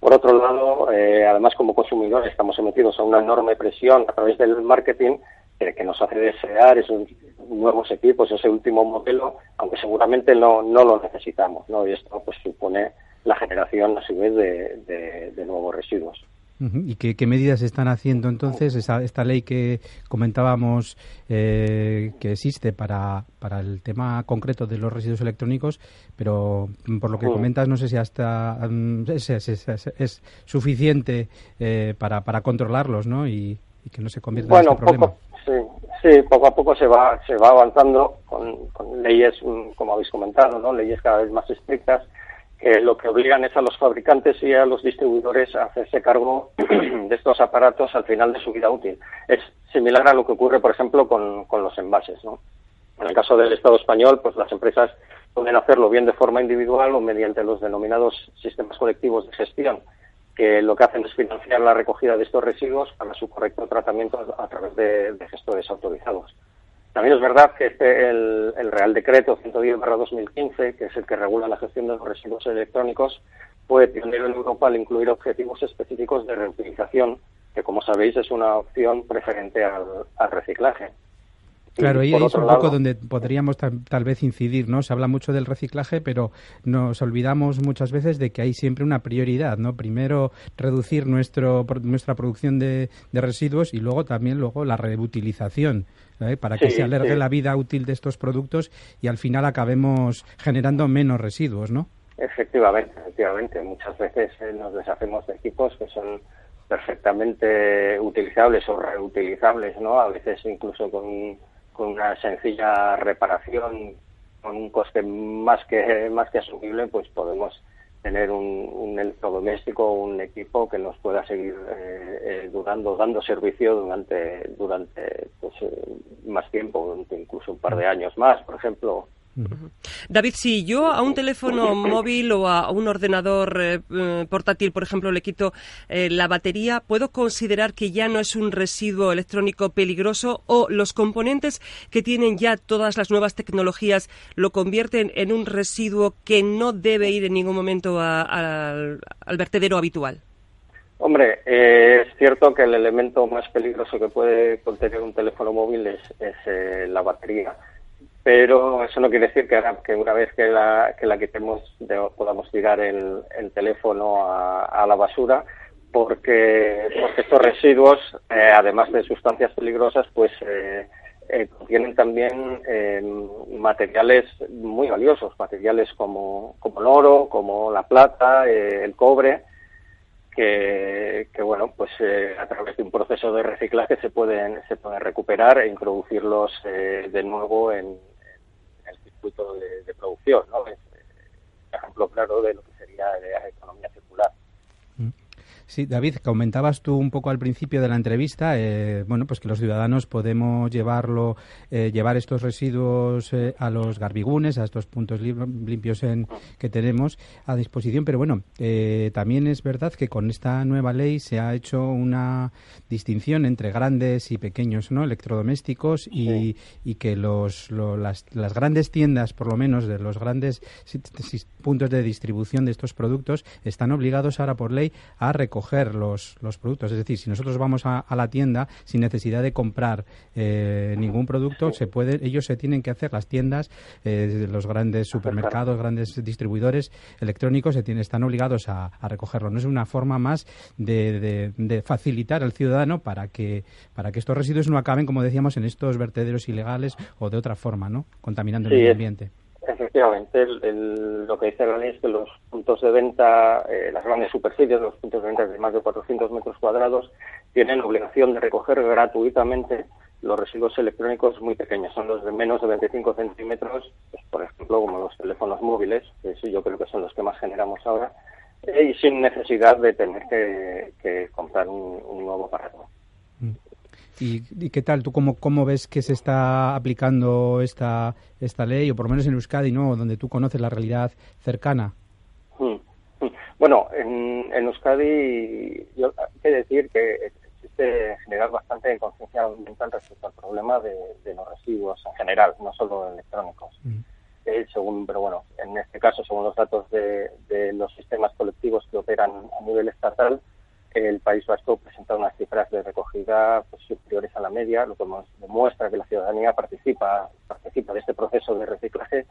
por 0.00 0.14
otro 0.14 0.32
lado 0.32 0.92
eh, 0.92 1.26
además 1.26 1.54
como 1.56 1.74
consumidores 1.74 2.30
estamos 2.30 2.56
sometidos 2.56 2.98
a 2.98 3.02
una 3.02 3.18
enorme 3.18 3.56
presión 3.56 4.04
a 4.08 4.12
través 4.12 4.38
del 4.38 4.62
marketing 4.62 5.18
que 5.58 5.82
nos 5.84 6.00
hace 6.00 6.16
desear 6.16 6.78
esos 6.78 7.08
nuevos 7.48 7.90
equipos 7.90 8.30
ese 8.30 8.48
último 8.48 8.84
modelo 8.84 9.38
aunque 9.56 9.76
seguramente 9.78 10.34
no, 10.34 10.62
no 10.62 10.84
lo 10.84 11.00
necesitamos 11.00 11.68
¿no? 11.68 11.86
y 11.86 11.92
esto 11.92 12.22
pues 12.24 12.38
supone 12.42 12.92
la 13.24 13.34
generación 13.34 13.98
a 13.98 14.02
su 14.02 14.16
vez 14.16 14.34
de, 14.36 15.32
de 15.34 15.44
nuevos 15.44 15.74
residuos 15.74 16.24
¿Y 16.60 16.96
qué, 16.96 17.26
medidas 17.26 17.62
están 17.62 17.86
haciendo 17.86 18.28
entonces 18.28 18.74
esa, 18.74 19.00
esta 19.02 19.22
ley 19.22 19.42
que 19.42 19.80
comentábamos 20.08 20.96
eh, 21.28 22.12
que 22.18 22.32
existe 22.32 22.72
para, 22.72 23.24
para 23.38 23.60
el 23.60 23.80
tema 23.80 24.22
concreto 24.24 24.66
de 24.66 24.78
los 24.78 24.92
residuos 24.92 25.20
electrónicos? 25.20 25.78
Pero 26.16 26.68
por 27.00 27.10
lo 27.10 27.18
que 27.18 27.26
comentas, 27.26 27.68
no 27.68 27.76
sé 27.76 27.88
si 27.88 27.96
hasta 27.96 28.58
mm, 28.68 29.04
es, 29.08 29.30
es, 29.30 30.22
suficiente 30.46 31.28
eh, 31.60 31.94
para, 31.96 32.22
para 32.22 32.40
controlarlos 32.40 33.06
¿no? 33.06 33.28
y, 33.28 33.58
que 33.92 34.02
no 34.02 34.08
se 34.08 34.20
convierta 34.20 34.52
en 34.54 34.60
este 34.60 34.76
problema. 34.76 35.12
sí, 35.46 35.52
sí, 36.02 36.22
poco 36.28 36.48
a 36.48 36.54
poco 36.54 36.74
se 36.74 36.86
va, 36.86 37.18
se 37.26 37.36
va 37.36 37.50
avanzando 37.50 38.18
con, 38.26 38.66
con 38.68 39.00
leyes, 39.02 39.34
mm, 39.42 39.70
como 39.76 39.94
habéis 39.94 40.10
comentado, 40.10 40.58
¿no? 40.58 40.72
leyes 40.72 41.00
cada 41.02 41.18
vez 41.18 41.30
más 41.30 41.48
estrictas 41.48 42.02
que 42.58 42.80
lo 42.80 42.96
que 42.96 43.08
obligan 43.08 43.44
es 43.44 43.56
a 43.56 43.62
los 43.62 43.76
fabricantes 43.78 44.42
y 44.42 44.52
a 44.52 44.66
los 44.66 44.82
distribuidores 44.82 45.54
a 45.54 45.64
hacerse 45.64 46.02
cargo 46.02 46.50
de 46.56 47.14
estos 47.14 47.40
aparatos 47.40 47.94
al 47.94 48.04
final 48.04 48.32
de 48.32 48.40
su 48.40 48.52
vida 48.52 48.68
útil. 48.68 48.98
Es 49.28 49.40
similar 49.72 50.08
a 50.08 50.14
lo 50.14 50.26
que 50.26 50.32
ocurre, 50.32 50.58
por 50.60 50.72
ejemplo, 50.72 51.06
con, 51.06 51.46
los 51.50 51.78
envases. 51.78 52.22
¿no? 52.24 52.40
En 53.00 53.06
el 53.06 53.14
caso 53.14 53.36
del 53.36 53.52
Estado 53.52 53.76
español, 53.76 54.20
pues 54.20 54.34
las 54.34 54.50
empresas 54.50 54.90
pueden 55.34 55.54
hacerlo 55.54 55.88
bien 55.88 56.04
de 56.04 56.12
forma 56.14 56.42
individual 56.42 56.94
o 56.94 57.00
mediante 57.00 57.44
los 57.44 57.60
denominados 57.60 58.32
sistemas 58.42 58.76
colectivos 58.76 59.26
de 59.26 59.36
gestión, 59.36 59.80
que 60.34 60.60
lo 60.60 60.74
que 60.74 60.84
hacen 60.84 61.04
es 61.04 61.14
financiar 61.14 61.60
la 61.60 61.74
recogida 61.74 62.16
de 62.16 62.24
estos 62.24 62.42
residuos 62.42 62.92
para 62.98 63.14
su 63.14 63.28
correcto 63.28 63.68
tratamiento 63.68 64.34
a 64.36 64.48
través 64.48 64.74
de 64.74 65.28
gestores 65.30 65.70
autorizados. 65.70 66.34
También 66.92 67.16
es 67.16 67.20
verdad 67.20 67.54
que 67.56 67.66
este, 67.66 68.10
el, 68.10 68.72
Real 68.72 68.94
Decreto 68.94 69.38
110-2015, 69.38 70.76
que 70.76 70.86
es 70.86 70.96
el 70.96 71.06
que 71.06 71.16
regula 71.16 71.48
la 71.48 71.56
gestión 71.56 71.86
de 71.86 71.96
los 71.96 72.06
residuos 72.06 72.46
electrónicos, 72.46 73.22
fue 73.66 73.86
pionero 73.88 74.26
en 74.26 74.34
Europa 74.34 74.66
al 74.66 74.76
incluir 74.76 75.10
objetivos 75.10 75.62
específicos 75.62 76.26
de 76.26 76.34
reutilización, 76.34 77.18
que 77.54 77.62
como 77.62 77.82
sabéis 77.82 78.16
es 78.16 78.30
una 78.30 78.56
opción 78.56 79.06
preferente 79.06 79.62
al, 79.64 80.30
reciclaje. 80.30 80.90
Claro, 81.78 82.00
ahí 82.00 82.12
es 82.12 82.34
un 82.34 82.46
poco 82.46 82.70
donde 82.70 82.94
podríamos 82.94 83.56
tal, 83.56 84.04
vez 84.04 84.22
incidir, 84.22 84.68
¿no? 84.68 84.82
Se 84.82 84.92
habla 84.92 85.06
mucho 85.06 85.32
del 85.32 85.46
reciclaje, 85.46 86.00
pero 86.00 86.32
nos 86.64 87.00
olvidamos 87.02 87.64
muchas 87.64 87.92
veces 87.92 88.18
de 88.18 88.30
que 88.30 88.42
hay 88.42 88.52
siempre 88.52 88.84
una 88.84 88.98
prioridad, 89.00 89.58
¿no? 89.58 89.76
Primero 89.76 90.32
reducir 90.56 91.06
nuestro, 91.06 91.66
nuestra 91.82 92.14
producción 92.14 92.58
de, 92.58 92.90
de 93.12 93.20
residuos 93.20 93.72
y 93.72 93.80
luego 93.80 94.04
también 94.04 94.38
luego 94.38 94.64
la 94.64 94.76
reutilización. 94.76 95.86
¿eh? 96.20 96.36
para 96.36 96.58
que 96.58 96.70
se 96.70 96.82
alargue 96.82 97.14
la 97.14 97.28
vida 97.28 97.54
útil 97.56 97.84
de 97.84 97.92
estos 97.92 98.18
productos 98.18 98.70
y 99.00 99.06
al 99.06 99.18
final 99.18 99.44
acabemos 99.44 100.24
generando 100.38 100.88
menos 100.88 101.20
residuos, 101.20 101.70
¿no? 101.70 101.88
Efectivamente, 102.16 102.92
efectivamente. 102.98 103.62
Muchas 103.62 103.96
veces 103.98 104.32
eh, 104.40 104.52
nos 104.52 104.74
deshacemos 104.74 105.26
de 105.26 105.34
equipos 105.34 105.76
que 105.78 105.86
son 105.88 106.20
perfectamente 106.68 107.98
utilizables 108.00 108.68
o 108.68 108.78
reutilizables, 108.78 109.80
¿no? 109.80 110.00
A 110.00 110.08
veces 110.08 110.44
incluso 110.44 110.90
con, 110.90 111.38
con 111.78 111.92
una 111.92 112.20
sencilla 112.20 112.96
reparación, 112.96 113.94
con 114.42 114.56
un 114.56 114.68
coste 114.70 115.00
más 115.00 115.64
que 115.66 116.10
más 116.10 116.28
que 116.30 116.38
asumible, 116.38 116.88
pues 116.88 117.06
podemos 117.10 117.62
tener 118.02 118.32
un, 118.32 118.98
electrodoméstico 118.98 119.92
un 119.92 120.20
equipo 120.20 120.68
que 120.68 120.78
nos 120.78 120.96
pueda 120.98 121.24
seguir 121.24 121.54
eh, 121.70 122.18
eh, 122.22 122.50
durando, 122.52 122.96
dando 122.96 123.22
servicio 123.22 123.76
durante, 123.76 124.48
durante 124.58 125.28
pues, 125.40 125.54
eh, 125.60 125.84
más 126.26 126.50
tiempo, 126.50 126.98
incluso 127.12 127.52
un 127.52 127.58
par 127.58 127.76
de 127.76 127.86
años 127.86 128.18
más, 128.18 128.42
por 128.42 128.56
ejemplo. 128.56 129.06
David, 130.08 130.34
si 130.34 130.64
yo 130.64 130.86
a 130.86 131.02
un 131.02 131.14
teléfono 131.14 131.74
móvil 131.74 132.32
o 132.32 132.48
a 132.48 132.70
un 132.70 132.88
ordenador 132.88 133.60
eh, 133.60 133.80
eh, 133.90 134.26
portátil, 134.28 134.72
por 134.72 134.82
ejemplo, 134.82 135.12
le 135.12 135.22
quito 135.22 135.52
eh, 135.88 136.08
la 136.10 136.28
batería, 136.28 136.82
¿puedo 136.86 137.10
considerar 137.10 137.74
que 137.74 137.90
ya 137.90 138.08
no 138.08 138.18
es 138.18 138.34
un 138.34 138.52
residuo 138.52 139.12
electrónico 139.12 139.70
peligroso 139.70 140.42
o 140.46 140.66
los 140.70 140.92
componentes 140.92 141.60
que 141.90 142.02
tienen 142.02 142.38
ya 142.38 142.56
todas 142.56 142.96
las 142.96 143.10
nuevas 143.10 143.34
tecnologías 143.34 144.08
lo 144.34 144.50
convierten 144.50 145.12
en 145.14 145.32
un 145.32 145.46
residuo 145.46 146.14
que 146.24 146.42
no 146.42 146.72
debe 146.72 147.10
ir 147.10 147.24
en 147.24 147.34
ningún 147.34 147.54
momento 147.54 148.00
al 148.00 149.00
vertedero 149.36 149.76
habitual? 149.76 150.20
Hombre, 151.00 151.40
es 151.46 152.08
cierto 152.18 152.52
que 152.54 152.64
el 152.64 152.74
elemento 152.74 153.26
más 153.28 153.48
peligroso 153.50 154.00
que 154.00 154.08
puede 154.08 154.58
contener 154.62 155.00
un 155.00 155.12
teléfono 155.12 155.52
móvil 155.52 155.86
es, 155.86 156.00
la 156.88 157.02
batería 157.02 157.54
pero 158.28 158.84
eso 158.84 159.00
no 159.00 159.08
quiere 159.08 159.28
decir 159.28 159.48
que, 159.48 159.94
una 159.94 160.12
vez 160.12 160.30
que 160.34 160.48
la, 160.48 160.94
que 161.00 161.06
la 161.06 161.16
quitemos 161.16 161.62
podamos 162.14 162.50
tirar 162.50 162.78
el, 162.78 163.22
teléfono 163.54 164.30
a, 164.30 164.84
la 164.86 164.94
basura, 164.96 165.46
porque, 165.90 166.90
porque 167.00 167.22
estos 167.22 167.40
residuos, 167.40 167.98
eh, 168.28 168.50
además 168.54 168.92
de 168.92 169.02
sustancias 169.04 169.50
peligrosas, 169.52 170.06
pues 170.12 170.30
eh, 170.42 170.86
eh, 171.30 171.48
contienen 171.56 171.94
también 171.94 172.60
materiales 173.58 174.26
muy 174.50 174.90
valiosos, 174.90 175.32
materiales 175.38 175.88
como, 175.94 176.56
como 176.58 176.82
el 176.82 176.86
oro, 176.86 177.28
como 177.30 177.72
la 177.72 177.84
plata, 177.84 178.46
el 178.46 178.94
cobre, 178.94 179.44
que, 180.36 181.26
bueno, 181.42 181.72
pues 181.74 181.90
a 182.38 182.46
través 182.46 182.76
de 182.76 182.82
un 182.82 182.90
proceso 182.90 183.32
de 183.32 183.42
reciclaje 183.42 183.96
se 184.02 184.10
pueden, 184.10 184.60
se 184.68 184.76
pueden 184.76 185.00
recuperar 185.00 185.60
e 185.60 185.68
introducirlos 185.68 186.52
de 186.62 187.22
nuevo 187.22 187.72
en, 187.72 187.86
el 187.86 188.07
circuito 189.18 189.54
de, 189.54 189.94
producción, 189.94 190.44
¿no? 190.50 190.66
Es 190.66 190.78
ejemplo 191.72 192.08
claro 192.08 192.40
de 192.42 192.54
lo 192.54 192.62
que 192.62 192.72
sería 192.74 193.06
la 193.18 193.48
economía 193.48 193.88
circular. 193.90 193.97
Sí, 195.70 195.84
David, 195.84 196.16
comentabas 196.22 196.80
tú 196.80 196.96
un 196.96 197.10
poco 197.10 197.28
al 197.28 197.38
principio 197.38 197.82
de 197.82 197.88
la 197.88 197.96
entrevista, 197.96 198.58
eh, 198.58 199.04
bueno, 199.06 199.26
pues 199.26 199.38
que 199.38 199.48
los 199.48 199.58
ciudadanos 199.58 200.06
podemos 200.06 200.70
llevarlo, 200.70 201.36
eh, 201.70 201.90
llevar 201.92 202.16
estos 202.16 202.40
residuos 202.40 203.34
eh, 203.34 203.54
a 203.58 203.68
los 203.68 203.98
garbigunes, 203.98 204.56
a 204.56 204.64
estos 204.64 204.86
puntos 204.86 205.20
limpios 205.20 206.04
en, 206.04 206.26
que 206.56 206.70
tenemos 206.70 207.18
a 207.44 207.54
disposición, 207.54 208.06
pero 208.06 208.16
bueno, 208.16 208.44
también 209.12 209.46
es 209.46 209.62
verdad 209.62 209.92
que 209.92 210.08
con 210.08 210.30
esta 210.30 210.64
nueva 210.64 210.94
ley 210.94 211.20
se 211.20 211.38
ha 211.38 211.54
hecho 211.54 211.86
una 211.86 212.50
distinción 212.88 213.44
entre 213.44 213.70
grandes 213.70 214.32
y 214.32 214.38
pequeños, 214.38 214.90
¿no? 214.90 215.04
Electrodomésticos 215.04 216.08
y, 216.10 216.56
y 216.82 216.94
que 216.94 217.14
los, 217.14 217.70
las, 217.70 218.24
las, 218.32 218.54
grandes 218.54 218.90
tiendas, 218.90 219.34
por 219.34 219.48
lo 219.48 219.58
menos 219.58 219.86
de 219.86 219.98
los 219.98 220.18
grandes 220.18 220.62
puntos 221.60 221.90
de 221.90 222.02
distribución 222.02 222.64
de 222.64 222.70
estos 222.70 222.94
productos, 222.94 223.44
están 223.64 223.92
obligados 223.92 224.40
ahora 224.40 224.56
por 224.56 224.72
ley 224.72 224.94
a 225.18 225.34
recoger 225.34 225.57
coger 225.58 225.96
los, 225.96 226.36
los 226.40 226.56
productos. 226.56 226.92
Es 226.92 226.98
decir, 226.98 227.18
si 227.18 227.28
nosotros 227.28 227.58
vamos 227.58 227.84
a, 227.84 228.04
la 228.14 228.30
tienda 228.30 228.68
sin 228.84 229.00
necesidad 229.00 229.42
de 229.42 229.52
comprar 229.52 230.04
eh, 230.36 230.94
ningún 230.96 231.26
producto, 231.26 231.72
se 231.72 231.88
puede, 231.88 232.24
ellos 232.24 232.44
se 232.44 232.56
tienen 232.56 232.80
que 232.80 232.90
hacer, 232.90 233.12
las 233.12 233.26
tiendas, 233.26 233.68
eh, 234.04 234.46
los 234.48 234.68
grandes 234.68 235.08
supermercados, 235.08 235.76
grandes 235.76 236.22
distribuidores 236.22 236.92
electrónicos 237.20 237.74
se 237.74 237.82
tienen, 237.82 238.02
están 238.02 238.22
obligados 238.22 238.68
a, 238.68 238.92
recogerlo. 239.08 239.50
No 239.50 239.58
es 239.58 239.64
una 239.64 239.84
forma 239.84 240.20
más 240.20 240.46
de, 240.76 241.50
de, 241.56 241.82
facilitar 241.82 242.44
al 242.44 242.52
ciudadano 242.52 243.00
para 243.00 243.26
que, 243.26 243.64
para 243.94 244.12
que 244.12 244.20
estos 244.20 244.36
residuos 244.36 244.68
no 244.68 244.78
acaben, 244.78 245.06
como 245.06 245.24
decíamos, 245.24 245.56
en 245.56 245.64
estos 245.64 245.98
vertederos 245.98 246.48
ilegales 246.48 246.94
o 247.18 247.30
de 247.30 247.36
otra 247.36 247.56
forma, 247.56 247.88
¿no? 247.88 248.06
Contaminando 248.20 248.68
el 248.68 248.76
medio 248.76 248.92
ambiente. 248.92 249.32
Efectivamente, 249.68 250.46
lo 250.46 251.38
que 251.38 251.46
dice 251.46 251.66
la 251.66 251.76
ley 251.76 251.90
es 251.90 252.00
que 252.00 252.08
los 252.08 252.26
puntos 252.48 252.80
de 252.80 252.90
venta, 252.90 253.60
eh, 253.68 253.90
las 253.92 254.02
grandes 254.02 254.32
superficies, 254.32 254.80
los 254.80 254.94
puntos 254.94 255.22
de 255.22 255.28
venta 255.28 255.46
de 255.46 255.58
más 255.58 255.74
de 255.74 255.82
400 255.82 256.30
metros 256.30 256.56
cuadrados, 256.56 257.12
tienen 257.52 257.82
obligación 257.82 258.32
de 258.32 258.40
recoger 258.40 258.82
gratuitamente 258.82 259.84
los 260.22 260.40
residuos 260.40 260.76
electrónicos 260.78 261.38
muy 261.42 261.54
pequeños. 261.54 261.92
Son 261.92 262.08
los 262.08 262.24
de 262.24 262.32
menos 262.32 262.62
de 262.62 262.66
25 262.66 263.12
centímetros, 263.12 263.92
pues, 264.10 264.24
por 264.30 264.42
ejemplo, 264.42 264.80
como 264.80 265.00
los 265.00 265.16
teléfonos 265.18 265.60
móviles, 265.60 266.02
que 266.22 266.34
sí, 266.36 266.50
yo 266.50 266.62
creo 266.62 266.78
que 266.78 266.86
son 266.86 267.02
los 267.02 267.12
que 267.12 267.22
más 267.22 267.38
generamos 267.38 267.86
ahora, 267.86 268.10
eh, 268.62 268.84
y 268.84 268.94
sin 268.94 269.20
necesidad 269.20 269.76
de 269.76 269.92
tener 269.92 270.22
que, 270.30 271.28
comprar 271.32 271.68
un, 271.68 272.02
un 272.08 272.24
nuevo 272.24 272.46
aparato. 272.46 272.86
Mm. 274.20 274.36
¿Y, 274.60 274.70
qué 274.70 274.82
tal? 274.82 275.02
¿Tú 275.02 275.12
cómo, 275.12 275.34
cómo 275.34 275.64
ves 275.64 275.86
que 275.86 276.02
se 276.02 276.12
está 276.12 276.74
aplicando 276.74 277.60
esta, 277.60 278.14
esta 278.40 278.66
ley, 278.66 278.90
o 278.90 278.96
por 278.96 279.06
lo 279.06 279.10
menos 279.10 279.26
en 279.26 279.34
Euskadi, 279.34 279.72
¿no? 279.72 279.96
donde 279.96 280.16
tú 280.16 280.28
conoces 280.28 280.60
la 280.60 280.70
realidad 280.70 281.12
cercana? 281.40 281.92
Hmm, 282.58 282.76
hmm. 283.20 283.28
Bueno, 283.58 283.88
en, 283.96 284.52
en 284.52 284.66
Euskadi 284.66 285.86
yo, 285.96 286.12
hay 286.16 286.40
que 286.42 286.50
decir 286.50 286.88
que 286.90 287.32
existe 287.54 288.12
en 288.12 288.18
general 288.18 288.50
bastante 288.50 288.98
conciencia 288.98 289.44
ambiental 289.44 289.90
respecto 289.92 290.26
al 290.26 290.32
problema 290.32 290.80
de, 290.80 291.34
los 291.34 291.48
residuos 291.48 292.02
en 292.06 292.14
general, 292.14 292.54
no 292.60 292.72
solo 292.72 293.12
electrónicos. 293.12 293.78
Mm. 293.84 294.00
Eh, 294.46 294.66
según, 294.72 295.06
pero 295.06 295.20
bueno, 295.20 295.44
en 295.62 295.76
este 295.76 295.98
caso, 296.00 296.24
según 296.24 296.44
los 296.44 296.56
datos 296.56 296.88
de, 296.90 297.30
de 297.48 297.72
los 297.74 297.94
sistemas 297.94 298.32
colectivos 298.34 298.86
que 298.90 298.96
operan 298.96 299.30
a 299.30 299.64
nivel 299.64 299.88
estatal, 299.88 300.40
el 301.06 301.20
País 301.20 301.46
Vasco 301.46 301.76
presenta 301.76 302.16
unas 302.16 302.36
cifras 302.36 302.70
de 302.70 302.82
recogida 302.82 303.62
pues, 303.70 303.82
superiores 303.82 304.34
a 304.36 304.40
la 304.40 304.50
media, 304.50 304.86
lo 304.86 304.94
que 304.94 305.04
demuestra 305.40 305.90
que 305.90 305.96
la 305.96 306.06
ciudadanía 306.06 306.52
participa, 306.52 307.28
participa 307.46 307.92
de 307.92 308.00
este 308.00 308.14
proceso 308.14 308.54
de 308.54 308.66
reciclaje 308.66 309.26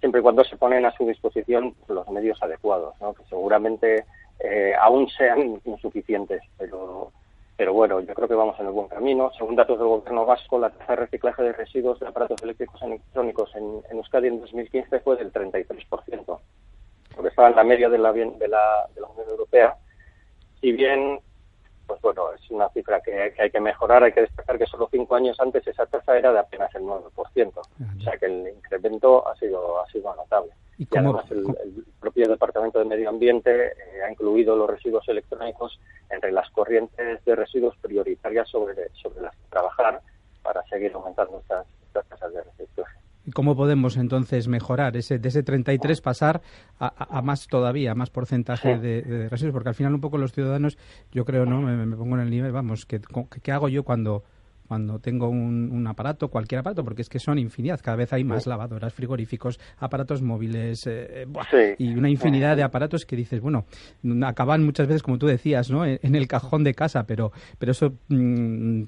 siempre 0.00 0.20
y 0.20 0.22
cuando 0.22 0.44
se 0.44 0.56
ponen 0.56 0.84
a 0.84 0.92
su 0.92 1.06
disposición 1.06 1.74
los 1.88 2.08
medios 2.08 2.42
adecuados, 2.42 2.94
que 2.98 3.24
seguramente 3.28 4.04
eh, 4.40 4.72
aún 4.78 5.08
sean 5.08 5.60
insuficientes, 5.64 6.42
pero, 6.58 7.12
pero 7.56 7.72
bueno, 7.72 8.00
yo 8.00 8.14
creo 8.14 8.28
que 8.28 8.34
vamos 8.34 8.58
en 8.60 8.66
el 8.66 8.72
buen 8.72 8.88
camino. 8.88 9.30
Según 9.38 9.56
datos 9.56 9.78
del 9.78 9.88
Gobierno 9.88 10.26
vasco, 10.26 10.58
la 10.58 10.70
tasa 10.70 10.92
de 10.92 10.96
reciclaje 10.96 11.42
de 11.42 11.52
residuos 11.52 11.98
de 12.00 12.08
aparatos 12.08 12.42
eléctricos 12.42 12.80
electrónicos 12.82 13.54
en, 13.56 13.82
Euskadi 13.90 14.28
en 14.28 14.40
2015 14.40 15.00
fue 15.00 15.16
del 15.16 15.32
33%, 15.32 16.38
porque 17.14 17.28
estaba 17.28 17.48
en 17.48 17.56
la 17.56 17.64
media 17.64 17.88
de 17.88 17.98
la, 17.98 18.12
de 18.12 18.48
la, 18.48 18.88
de 18.94 19.00
la 19.00 19.08
Unión 19.08 19.28
Europea 19.30 19.76
si 20.66 20.72
bien, 20.72 21.20
pues 21.86 22.00
bueno, 22.00 22.32
es 22.32 22.50
una 22.50 22.68
cifra 22.70 23.00
que, 23.00 23.32
hay 23.38 23.50
que 23.52 23.60
mejorar, 23.60 24.02
hay 24.02 24.10
que 24.10 24.22
destacar 24.22 24.58
que 24.58 24.66
solo 24.66 24.88
cinco 24.90 25.14
años 25.14 25.38
antes 25.38 25.64
esa 25.64 25.86
tasa 25.86 26.18
era 26.18 26.32
de 26.32 26.40
apenas 26.40 26.74
el 26.74 26.82
9%. 26.82 27.52
O 27.56 28.02
sea 28.02 28.18
que 28.18 28.26
el 28.26 28.48
incremento 28.48 29.28
ha 29.28 29.36
sido, 29.36 29.80
ha 29.80 29.86
sido 29.92 30.12
notable. 30.16 30.50
Y, 30.76 30.88
además 30.90 31.24
el, 31.30 31.46
propio 32.00 32.28
Departamento 32.28 32.80
de 32.80 32.84
Medio 32.84 33.10
Ambiente 33.10 33.66
eh, 33.68 34.02
ha 34.04 34.10
incluido 34.10 34.56
los 34.56 34.68
residuos 34.68 35.08
electrónicos 35.08 35.78
entre 36.10 36.32
las 36.32 36.50
corrientes 36.50 37.24
de 37.24 37.36
residuos 37.36 37.76
prioritarias 37.76 38.48
sobre, 38.48 38.90
sobre 39.00 39.20
las 39.20 39.36
que 39.36 39.48
trabajar 39.48 40.02
para 40.42 40.64
seguir 40.64 40.90
aumentando 40.94 41.38
estas, 41.38 41.64
estas 41.86 42.06
tasas 42.08 42.32
de 42.32 42.42
reciclaje. 42.42 42.98
¿Y 43.26 43.32
cómo 43.32 43.56
podemos 43.56 43.96
entonces 43.96 44.46
mejorar 44.46 44.96
ese, 44.96 45.18
de 45.18 45.28
ese 45.28 45.42
33 45.42 46.00
pasar 46.00 46.42
a, 46.78 47.22
más 47.22 47.48
todavía, 47.48 47.90
a 47.90 47.94
más 47.96 48.08
porcentaje 48.08 48.78
de, 48.78 49.28
residuos? 49.28 49.52
Porque 49.52 49.68
al 49.68 49.74
final 49.74 49.94
un 49.94 50.00
poco 50.00 50.16
los 50.16 50.32
ciudadanos, 50.32 50.78
yo 51.10 51.24
creo, 51.24 51.44
¿no? 51.44 51.60
Me, 51.60 51.96
pongo 51.96 52.14
en 52.14 52.22
el 52.22 52.30
nivel, 52.30 52.52
vamos, 52.52 52.86
¿qué 52.86 53.52
hago 53.52 53.68
yo 53.68 53.82
cuando 53.82 54.22
cuando 54.66 54.98
tengo 54.98 55.28
un, 55.28 55.86
aparato, 55.86 56.28
cualquier 56.28 56.60
aparato, 56.60 56.84
porque 56.84 57.02
es 57.02 57.08
que 57.08 57.18
son 57.18 57.38
infinidad, 57.38 57.80
cada 57.82 57.96
vez 57.96 58.12
hay 58.12 58.24
más 58.24 58.46
lavadoras, 58.46 58.92
frigoríficos, 58.92 59.60
aparatos 59.78 60.22
móviles 60.22 60.86
eh, 60.86 61.26
y 61.78 61.94
una 61.94 62.08
infinidad 62.08 62.56
de 62.56 62.62
aparatos 62.62 63.06
que 63.06 63.16
dices, 63.16 63.40
bueno, 63.40 63.64
acaban 64.24 64.64
muchas 64.64 64.86
veces, 64.86 65.02
como 65.02 65.18
tú 65.18 65.26
decías, 65.26 65.70
¿no? 65.70 65.84
en, 65.84 66.14
el 66.14 66.26
cajón 66.28 66.64
de 66.64 66.74
casa, 66.74 67.06
pero, 67.06 67.32
pero 67.58 67.72
eso 67.72 67.92
mm, 68.08 68.84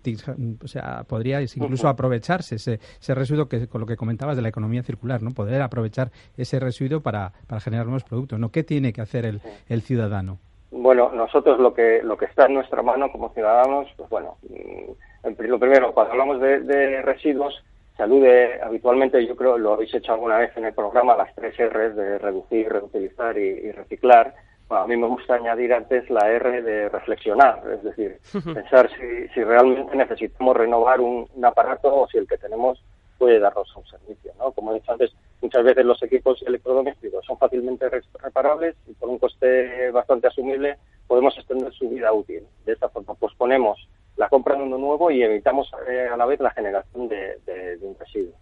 o 0.62 0.68
sea, 0.68 1.04
podría 1.04 1.40
incluso 1.42 1.88
aprovecharse 1.88 2.56
ese, 2.56 2.80
ese 3.00 3.14
residuo 3.14 3.48
que 3.48 3.68
con 3.68 3.80
lo 3.80 3.86
que 3.86 3.96
comentabas 3.96 4.36
de 4.36 4.42
la 4.42 4.48
economía 4.48 4.82
circular, 4.82 5.22
¿no? 5.22 5.30
poder 5.30 5.62
aprovechar 5.62 6.10
ese 6.36 6.58
residuo 6.60 7.00
para, 7.00 7.32
para 7.46 7.60
generar 7.60 7.86
nuevos 7.86 8.04
productos. 8.04 8.38
¿no? 8.38 8.50
¿Qué 8.50 8.62
tiene 8.62 8.92
que 8.92 9.00
hacer 9.00 9.24
el, 9.26 9.40
el 9.68 9.82
ciudadano? 9.82 10.38
Bueno, 10.70 11.10
nosotros 11.12 11.58
lo 11.58 11.72
que 11.72 12.02
lo 12.02 12.16
que 12.16 12.26
está 12.26 12.46
en 12.46 12.54
nuestra 12.54 12.82
mano 12.82 13.10
como 13.10 13.30
ciudadanos, 13.30 13.88
pues 13.96 14.08
bueno, 14.10 14.36
mm, 14.42 14.92
lo 15.22 15.58
primero, 15.58 15.92
cuando 15.92 16.12
hablamos 16.12 16.40
de, 16.40 17.02
residuos, 17.02 17.62
se 17.96 18.02
alude 18.02 18.60
habitualmente, 18.62 19.26
yo 19.26 19.34
creo, 19.34 19.58
lo 19.58 19.74
habéis 19.74 19.92
hecho 19.94 20.12
alguna 20.12 20.38
vez 20.38 20.56
en 20.56 20.66
el 20.66 20.72
programa, 20.72 21.16
las 21.16 21.34
tres 21.34 21.56
R's 21.58 21.96
de 21.96 22.18
reducir, 22.18 22.68
reutilizar 22.68 23.36
y, 23.36 23.72
reciclar. 23.72 24.34
a 24.70 24.86
mí 24.86 24.96
me 24.96 25.08
gusta 25.08 25.34
añadir 25.34 25.72
antes 25.74 26.08
la 26.08 26.30
R 26.30 26.62
de 26.62 26.88
reflexionar, 26.88 27.62
es 27.72 27.82
decir, 27.82 28.18
pensar 28.54 28.88
si, 28.90 29.28
si 29.34 29.42
realmente 29.42 29.96
necesitamos 29.96 30.56
renovar 30.56 31.00
un, 31.00 31.28
aparato 31.42 31.94
o 31.94 32.08
si 32.08 32.18
el 32.18 32.28
que 32.28 32.38
tenemos 32.38 32.82
puede 33.18 33.40
darnos 33.40 33.74
un 33.76 33.84
servicio. 33.86 34.32
¿no? 34.38 34.52
Como 34.52 34.70
he 34.70 34.74
dicho 34.76 34.92
antes, 34.92 35.12
muchas 35.42 35.64
veces 35.64 35.84
los 35.84 36.00
equipos 36.02 36.40
electrodomésticos 36.46 37.26
son 37.26 37.36
fácilmente 37.36 37.90
reparables 38.22 38.76
y 38.86 38.92
por 38.92 39.08
un 39.08 39.18
coste 39.18 39.90
bastante 39.90 40.28
asumible 40.28 40.76
podemos 41.08 41.36
extender 41.36 41.72
su 41.72 41.88
vida 41.88 42.12
útil. 42.12 42.44
De 42.64 42.72
esta 42.74 42.88
forma 42.88 43.14
posponemos 43.14 43.88
la 44.18 44.28
compra 44.28 44.56
de 44.56 44.64
uno 44.64 44.76
nuevo 44.76 45.10
y 45.10 45.22
evitamos 45.22 45.70
eh, 45.88 46.08
a 46.12 46.16
la 46.16 46.26
vez 46.26 46.40
la 46.40 46.50
generación 46.50 47.08
de, 47.08 47.78
un 47.80 47.96
residuo. 47.98 48.34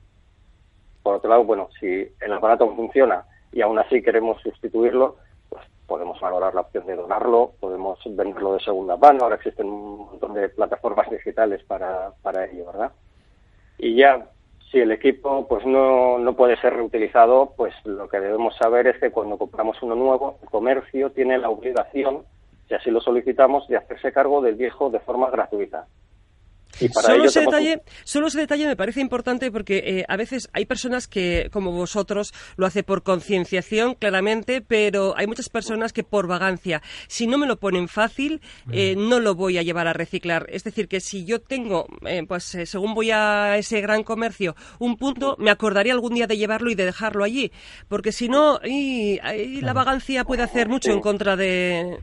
Por 1.03 1.17
otro 1.17 1.31
lado, 1.31 1.45
bueno, 1.45 1.69
si 1.79 2.09
el 2.19 2.33
aparato 2.33 2.75
funciona 2.75 3.25
y 3.53 3.61
aún 3.61 3.79
así 3.79 4.03
queremos 4.03 4.41
sustituirlo, 4.43 5.17
pues 5.51 5.63
podemos 5.87 6.19
valorar 6.19 6.55
la 6.55 6.63
opción 6.63 6.87
de 6.87 6.97
donarlo, 6.97 7.53
podemos 7.61 7.99
venderlo 8.05 8.55
de 8.55 8.61
segunda 8.61 8.97
mano, 8.97 9.25
ahora 9.25 9.37
existen 9.37 9.67
un 9.67 9.99
montón 9.99 10.33
de 10.33 10.49
plataformas 10.49 11.11
digitales 11.11 11.63
para, 11.65 12.11
para 12.23 12.47
ello, 12.47 12.67
¿verdad? 12.67 12.93
Y 13.79 13.97
ya, 13.97 14.27
si 14.73 14.79
el 14.81 14.91
equipo 14.93 15.47
pues 15.47 15.67
no, 15.67 16.19
no 16.19 16.35
puede 16.35 16.57
ser 16.57 16.73
reutilizado, 16.73 17.53
pues 17.55 17.75
lo 17.85 18.09
que 18.09 18.19
debemos 18.19 18.57
saber 18.57 18.87
es 18.87 18.99
que 18.99 19.11
cuando 19.11 19.37
compramos 19.37 19.81
uno 19.83 19.95
nuevo, 19.95 20.39
el 20.43 20.49
comercio 20.49 21.11
tiene 21.11 21.37
la 21.37 21.51
obligación 21.51 22.25
si 22.69 22.75
así 22.75 22.91
lo 22.91 23.01
solicitamos, 23.01 23.67
de 23.69 23.77
hacerse 23.77 24.13
cargo 24.13 24.41
del 24.41 24.57
viejo 24.57 24.91
de 24.91 25.01
forma 25.01 25.31
gratuita. 25.31 25.87
solo, 26.93 27.25
ese 27.25 27.41
detalle, 27.41 27.83
solo 28.05 28.27
ese 28.27 28.41
detalle 28.41 28.67
me 28.67 28.77
parece 28.77 29.01
importante 29.01 29.51
porque 29.51 29.79
eh, 29.79 30.05
a 30.09 30.17
veces 30.17 30.51
hay 30.53 30.67
personas 30.67 31.07
que, 31.07 31.49
como 31.53 31.71
vosotros, 31.71 32.35
lo 32.57 32.67
hace 32.67 32.83
por 32.83 33.03
concienciación, 33.03 33.95
claramente, 33.95 34.61
pero 34.61 35.15
hay 35.17 35.27
muchas 35.27 35.49
personas 35.49 35.93
que 35.93 36.03
por 36.03 36.27
vagancia, 36.27 36.83
si 37.07 37.27
no 37.27 37.39
me 37.39 37.47
lo 37.47 37.57
ponen 37.57 37.89
fácil, 37.89 38.41
eh, 38.73 38.95
no 38.97 39.21
lo 39.21 39.37
voy 39.37 39.59
a 39.59 39.63
llevar 39.63 39.87
a 39.87 39.93
reciclar. 39.93 40.47
Es 40.51 40.65
decir, 40.65 40.89
que 40.89 41.01
si 41.01 41.25
yo 41.25 41.41
tengo, 41.41 41.87
eh, 42.05 42.25
pues 42.27 42.45
según 42.45 42.95
voy 42.95 43.13
a 43.13 43.57
ese 43.57 43.81
gran 43.81 44.03
comercio, 44.03 44.57
un 44.81 44.97
punto, 44.97 45.37
me 45.39 45.51
acordaré 45.51 45.93
algún 45.93 46.15
día 46.15 46.27
de 46.27 46.37
llevarlo 46.37 46.71
y 46.71 46.75
de 46.75 46.85
dejarlo 46.85 47.23
allí, 47.23 47.53
porque 47.89 48.11
si 48.11 48.29
no, 48.29 48.59
y, 48.65 49.21
la 49.61 49.73
vagancia 49.73 50.25
puede 50.25 50.43
hacer 50.43 50.69
mucho 50.69 50.91
en 50.91 51.01
contra 51.01 51.37
de, 51.37 51.99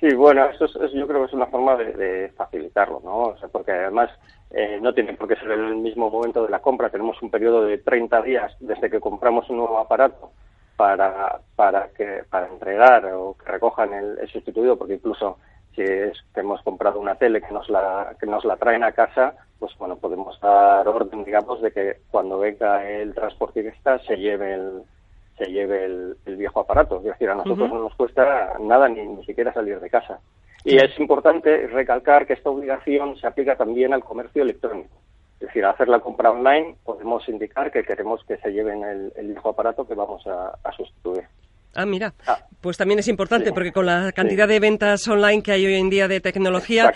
Sí, 0.00 0.14
bueno, 0.14 0.46
eso, 0.48 0.64
es, 0.64 0.92
yo 0.92 1.06
creo 1.06 1.20
que 1.20 1.26
es 1.26 1.34
una 1.34 1.46
forma 1.48 1.76
de, 1.76 2.32
facilitarlo, 2.34 3.02
¿no? 3.04 3.18
O 3.18 3.36
sea, 3.38 3.50
porque 3.50 3.72
además 3.72 4.10
eh, 4.50 4.78
no 4.80 4.94
tiene 4.94 5.12
por 5.12 5.28
qué 5.28 5.36
ser 5.36 5.50
en 5.50 5.66
el 5.66 5.76
mismo 5.76 6.08
momento 6.08 6.42
de 6.42 6.48
la 6.48 6.60
compra. 6.60 6.88
Tenemos 6.88 7.20
un 7.20 7.30
periodo 7.30 7.66
de 7.66 7.76
30 7.76 8.22
días 8.22 8.56
desde 8.60 8.88
que 8.88 8.98
compramos 8.98 9.50
un 9.50 9.58
nuevo 9.58 9.78
aparato 9.78 10.32
para, 10.76 11.40
para, 11.54 11.88
que, 11.90 12.24
para 12.30 12.46
entregar 12.48 13.04
o 13.12 13.36
que 13.36 13.52
recojan 13.52 13.92
el, 13.92 14.26
sustituido, 14.30 14.78
porque 14.78 14.94
incluso 14.94 15.36
si 15.74 15.82
es 15.82 16.16
que 16.32 16.40
hemos 16.40 16.62
comprado 16.62 16.98
una 16.98 17.16
tele 17.16 17.42
que 17.42 17.52
nos 17.52 17.68
la 17.68 18.16
que 18.18 18.26
nos 18.26 18.44
la 18.46 18.56
traen 18.56 18.82
a 18.84 18.92
casa, 18.92 19.34
pues 19.58 19.76
bueno, 19.76 19.96
podemos 19.96 20.40
dar 20.40 20.88
orden, 20.88 21.24
digamos, 21.24 21.60
de 21.60 21.72
que 21.72 21.96
cuando 22.10 22.38
venga 22.38 22.88
el 22.88 23.14
transportista 23.14 23.98
se 23.98 24.16
lleve 24.16 24.54
el, 24.54 24.82
se 25.40 25.50
lleve 25.50 25.84
el, 25.86 26.36
viejo 26.36 26.60
aparato. 26.60 26.98
Es 26.98 27.04
decir, 27.04 27.30
a 27.30 27.34
nosotros 27.34 27.68
no 27.70 27.80
nos 27.80 27.94
cuesta 27.94 28.54
nada 28.60 28.88
ni, 28.88 29.06
ni 29.06 29.24
siquiera 29.24 29.52
salir 29.52 29.80
de 29.80 29.90
casa. 29.90 30.20
Y 30.64 30.76
es 30.76 30.98
importante 31.00 31.66
recalcar 31.68 32.26
que 32.26 32.34
esta 32.34 32.50
obligación 32.50 33.16
se 33.16 33.26
aplica 33.26 33.56
también 33.56 33.94
al 33.94 34.04
comercio 34.04 34.42
electrónico. 34.42 34.94
Es 35.40 35.48
decir, 35.48 35.64
al 35.64 35.72
hacer 35.72 35.88
la 35.88 36.00
compra 36.00 36.30
online 36.30 36.76
podemos 36.84 37.26
indicar 37.28 37.72
que 37.72 37.82
queremos 37.82 38.22
que 38.24 38.36
se 38.36 38.52
lleven 38.52 38.84
el, 38.84 39.28
viejo 39.28 39.48
aparato 39.48 39.88
que 39.88 39.94
vamos 39.94 40.26
a 40.26 40.72
sustituir. 40.76 41.24
Ah, 41.74 41.86
mira, 41.86 42.12
ah. 42.26 42.38
Pues 42.60 42.76
también 42.76 42.98
es 42.98 43.08
importante 43.08 43.52
porque 43.52 43.72
con 43.72 43.86
la 43.86 44.12
cantidad 44.12 44.46
de 44.46 44.60
ventas 44.60 45.06
online 45.08 45.42
que 45.42 45.52
hay 45.52 45.66
hoy 45.66 45.74
en 45.74 45.90
día 45.90 46.08
de 46.08 46.20
tecnología 46.20 46.92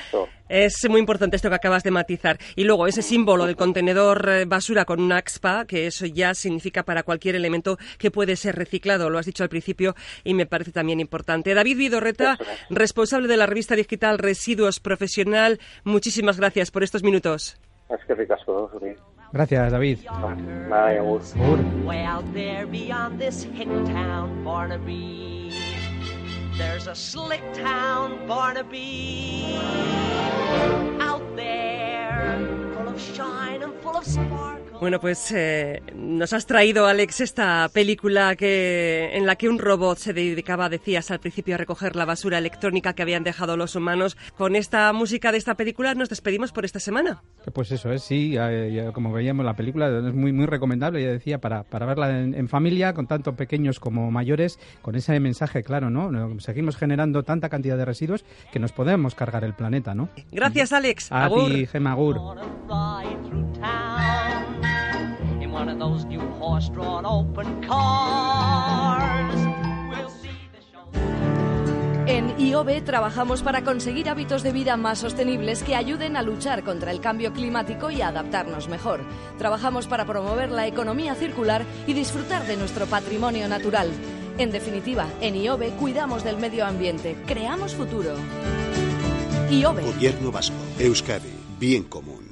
es 0.49 0.87
muy 0.89 1.01
importante 1.01 1.37
esto 1.37 1.49
que 1.49 1.55
acabas 1.55 1.83
de 1.83 1.91
matizar. 1.91 2.39
Y 2.55 2.65
luego 2.65 2.87
ese 2.87 3.03
símbolo 3.03 3.47
del 3.47 3.57
contenedor 3.57 4.29
eh, 4.29 4.45
basura 4.45 4.85
con 4.85 5.01
una 5.01 5.17
AXPA, 5.17 5.65
que 5.65 5.87
eso 5.87 6.07
ya 6.07 6.35
significa 6.35 6.83
para 6.83 7.03
cualquier 7.03 7.35
elemento 7.35 7.79
que 7.99 8.11
puede 8.11 8.37
ser 8.37 8.57
reciclado, 8.57 9.11
lo 9.11 9.19
has 9.19 9.27
dicho 9.27 9.43
al 9.43 9.49
principio 9.49 9.95
y 10.23 10.35
me 10.35 10.47
parece 10.47 10.73
también 10.73 11.01
importante. 11.01 11.55
David 11.55 11.79
Vidorreta, 11.79 12.39
responsable 12.71 13.29
de 13.29 13.37
la 13.37 13.47
revista 13.47 13.75
digital 13.75 14.19
Residuos 14.19 14.81
Profesional, 14.81 15.59
muchísimas 15.85 16.39
gracias 16.39 16.71
por 16.71 16.85
estos 16.85 17.03
minutos. 17.03 17.59
Es 17.89 18.05
que 18.07 18.15
ricasco, 18.15 18.71
Gracias, 19.33 19.73
David. 19.73 19.99
Bye, 20.71 21.01
There's 26.57 26.87
a 26.87 26.95
slick 26.95 27.43
town, 27.53 28.29
Barnaby. 28.29 29.59
Out 31.01 31.35
there, 31.35 32.39
full 32.75 32.89
of 32.89 33.01
shine 33.01 33.63
and 33.63 33.75
full 33.83 33.97
of 33.97 34.07
sparkle. 34.07 34.64
Bueno, 34.85 35.01
pues 35.01 35.33
eh, 35.33 35.81
nos 35.97 36.35
has 36.35 36.45
traído, 36.45 36.85
Alex, 36.87 37.23
esta 37.23 37.71
película 37.73 38.37
que, 38.37 39.17
en 39.17 39.25
la 39.25 39.37
que 39.37 39.49
un 39.49 39.59
robot 39.59 39.97
se 39.97 40.13
dedicaba, 40.13 40.69
decías 40.69 41.11
al 41.11 41.21
principio, 41.21 41.55
a 41.55 41.57
recoger 41.57 41.97
la 41.97 42.05
basura 42.05 42.37
electrónica 42.37 42.93
que 42.93 43.01
habían 43.01 43.25
dejado 43.25 43.57
los 43.57 43.77
humanos. 43.77 44.19
Con 44.37 44.57
esta 44.57 44.93
música 44.93 45.33
de 45.33 45.39
esta 45.39 45.55
película 45.55 45.95
nos 45.95 46.11
despedimos 46.11 46.53
por 46.53 46.67
esta 46.67 46.81
semana. 46.81 47.23
Pues 47.55 47.73
eso 47.73 47.91
es, 47.93 48.03
sí, 48.03 48.37
como 48.93 49.11
veíamos 49.11 49.47
la 49.47 49.57
película, 49.57 49.89
es 50.07 50.13
muy, 50.13 50.35
muy 50.35 50.45
recomendable, 50.45 51.03
ya 51.03 51.13
decía, 51.13 51.39
para, 51.39 51.63
para 51.63 51.87
verla 51.87 52.21
en, 52.21 52.49
familia, 52.51 52.93
con 52.93 53.07
tanto 53.07 53.37
pequeños 53.37 53.81
como 53.81 54.11
mayores, 54.11 54.59
con 54.83 54.97
ese 54.97 55.19
mensaje 55.19 55.63
claro, 55.63 55.89
¿no? 55.89 56.39
Seguimos 56.41 56.77
generando 56.77 57.23
tanta 57.23 57.49
cantidad 57.49 57.79
de 57.79 57.87
residuos 57.87 58.27
que 58.53 58.59
nos 58.59 58.73
podemos 58.73 59.15
cargar 59.15 59.45
el 59.45 59.55
planeta, 59.55 59.95
¿no? 59.95 60.11
Gracias, 60.31 60.75
Alex. 60.75 61.11
A 61.11 61.31
ti, 61.31 61.65
Gemma 61.65 61.93
Agur. 61.93 62.37
One 65.75 65.83
of 65.83 65.91
those 65.91 66.05
new 66.07 66.21
horse-drawn 66.39 67.05
open 67.05 67.61
cars. 67.67 69.35
En 72.07 72.39
IOB 72.39 72.85
trabajamos 72.85 73.43
para 73.43 73.65
conseguir 73.65 74.11
hábitos 74.11 74.43
de 74.43 74.53
vida 74.53 74.77
más 74.77 74.99
sostenibles 74.99 75.63
que 75.63 75.75
ayuden 75.75 76.17
a 76.17 76.23
luchar 76.23 76.63
contra 76.63 76.91
el 76.91 77.01
cambio 77.01 77.33
climático 77.33 77.91
y 77.91 78.03
a 78.03 78.09
adaptarnos 78.09 78.69
mejor. 78.69 79.01
Trabajamos 79.39 79.87
para 79.87 80.05
promover 80.05 80.51
la 80.51 80.67
economía 80.67 81.15
circular 81.15 81.65
y 81.87 81.95
disfrutar 81.95 82.47
de 82.47 82.59
nuestro 82.59 82.87
patrimonio 82.87 83.49
natural. 83.49 83.91
En 84.37 84.51
definitiva, 84.51 85.07
en 85.23 85.37
IOB 85.37 85.77
cuidamos 85.79 86.25
del 86.25 86.37
medio 86.37 86.67
ambiente, 86.67 87.17
creamos 87.27 87.75
futuro. 87.75 88.15
IOB. 89.51 89.81
Gobierno 89.81 90.31
Vasco, 90.31 90.57
Euskadi, 90.79 91.33
bien 91.59 91.85
común. 91.85 92.24